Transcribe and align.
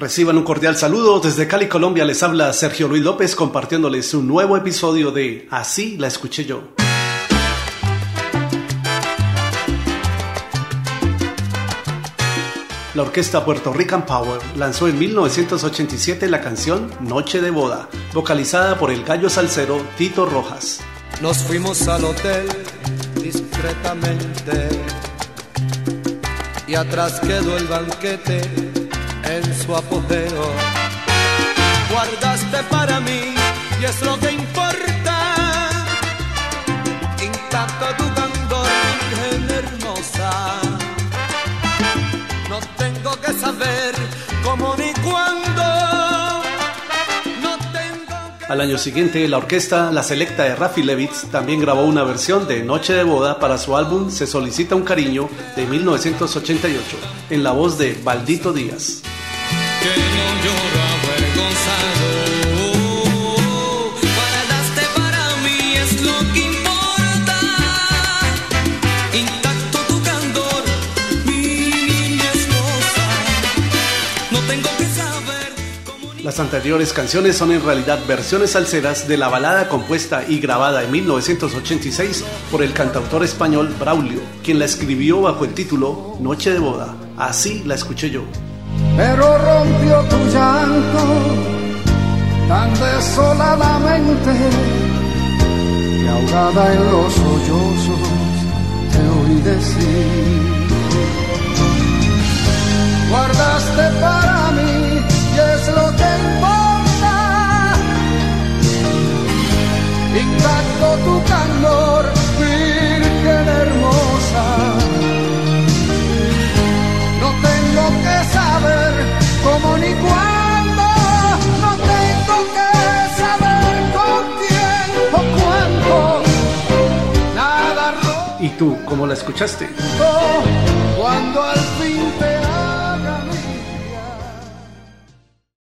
Reciban 0.00 0.38
un 0.38 0.44
cordial 0.44 0.78
saludo. 0.78 1.20
Desde 1.20 1.46
Cali, 1.46 1.68
Colombia, 1.68 2.06
les 2.06 2.22
habla 2.22 2.50
Sergio 2.54 2.88
Luis 2.88 3.02
López 3.02 3.36
compartiéndoles 3.36 4.14
un 4.14 4.26
nuevo 4.26 4.56
episodio 4.56 5.10
de 5.10 5.46
Así 5.50 5.98
la 5.98 6.06
escuché 6.06 6.46
yo. 6.46 6.62
La 12.94 13.02
orquesta 13.02 13.44
Puerto 13.44 13.74
Rican 13.74 14.06
Power 14.06 14.40
lanzó 14.56 14.88
en 14.88 14.98
1987 14.98 16.28
la 16.28 16.40
canción 16.40 16.90
Noche 17.00 17.42
de 17.42 17.50
Boda, 17.50 17.90
vocalizada 18.14 18.78
por 18.78 18.90
el 18.90 19.04
gallo 19.04 19.28
salsero 19.28 19.82
Tito 19.98 20.24
Rojas. 20.24 20.80
Nos 21.20 21.36
fuimos 21.36 21.86
al 21.88 22.06
hotel 22.06 22.48
discretamente 23.22 24.66
y 26.66 26.74
atrás 26.74 27.20
quedó 27.20 27.58
el 27.58 27.66
banquete 27.66 28.79
en 29.24 29.44
su 29.54 29.74
apogeo. 29.74 30.52
Guardaste 31.90 32.62
para 32.70 33.00
mí 33.00 33.34
y 33.80 33.84
es 33.84 34.02
lo 34.02 34.18
que 34.18 34.32
importa. 34.32 35.70
Intacto 37.22 37.86
tu 37.98 38.14
candor, 38.14 38.66
virgen 39.10 39.50
hermosa. 39.50 40.30
No 42.48 42.58
tengo 42.76 43.20
que 43.20 43.32
saber 43.32 43.94
cómo 44.44 44.74
ni 44.76 44.92
cuándo. 45.02 45.62
No 47.42 47.56
tengo 47.72 48.38
que 48.38 48.44
Al 48.48 48.60
año 48.60 48.78
siguiente, 48.78 49.26
la 49.26 49.38
orquesta 49.38 49.90
La 49.90 50.02
Selecta 50.02 50.44
de 50.44 50.54
Rafi 50.54 50.82
Levitz 50.82 51.26
también 51.30 51.60
grabó 51.60 51.82
una 51.82 52.04
versión 52.04 52.46
de 52.46 52.62
Noche 52.62 52.94
de 52.94 53.04
Boda 53.04 53.40
para 53.40 53.58
su 53.58 53.76
álbum 53.76 54.10
Se 54.10 54.26
Solicita 54.26 54.76
un 54.76 54.82
Cariño 54.82 55.28
de 55.56 55.66
1988, 55.66 56.84
en 57.30 57.42
la 57.42 57.50
voz 57.50 57.78
de 57.78 57.98
Baldito 58.04 58.52
Díaz. 58.52 59.02
Las 76.30 76.38
anteriores 76.38 76.92
canciones 76.92 77.36
son 77.36 77.50
en 77.50 77.64
realidad 77.64 77.98
versiones 78.06 78.52
salseras 78.52 79.08
de 79.08 79.16
la 79.16 79.26
balada 79.26 79.68
compuesta 79.68 80.24
y 80.28 80.38
grabada 80.38 80.84
en 80.84 80.92
1986 80.92 82.24
por 82.52 82.62
el 82.62 82.72
cantautor 82.72 83.24
español 83.24 83.74
Braulio, 83.80 84.20
quien 84.44 84.60
la 84.60 84.66
escribió 84.66 85.22
bajo 85.22 85.44
el 85.44 85.54
título 85.54 86.16
Noche 86.20 86.52
de 86.52 86.60
Boda. 86.60 86.94
Así 87.16 87.64
la 87.64 87.74
escuché 87.74 88.10
yo. 88.10 88.22
Pero 89.00 89.26
rompió 89.48 89.94
tu 90.10 90.18
llanto 90.34 91.04
tan 92.48 92.70
desoladamente 92.86 94.32
que 96.00 96.08
ahogada 96.16 96.62
en 96.74 96.82
los 96.90 97.12
sollozos 97.20 98.10
te 98.92 99.02
oí 99.18 99.36
decir 99.52 100.66
guardaste 103.10 103.84
para 104.04 104.38
mí 104.58 104.74
y 105.34 105.38
es 105.52 105.62
lo 105.78 105.86
que 105.98 106.08
importa 106.28 107.16
intacto 110.24 110.88
tu 111.06 111.14
candor 111.32 111.89
tú 128.60 128.76
cómo 128.84 129.06
la 129.06 129.14
escuchaste? 129.14 129.66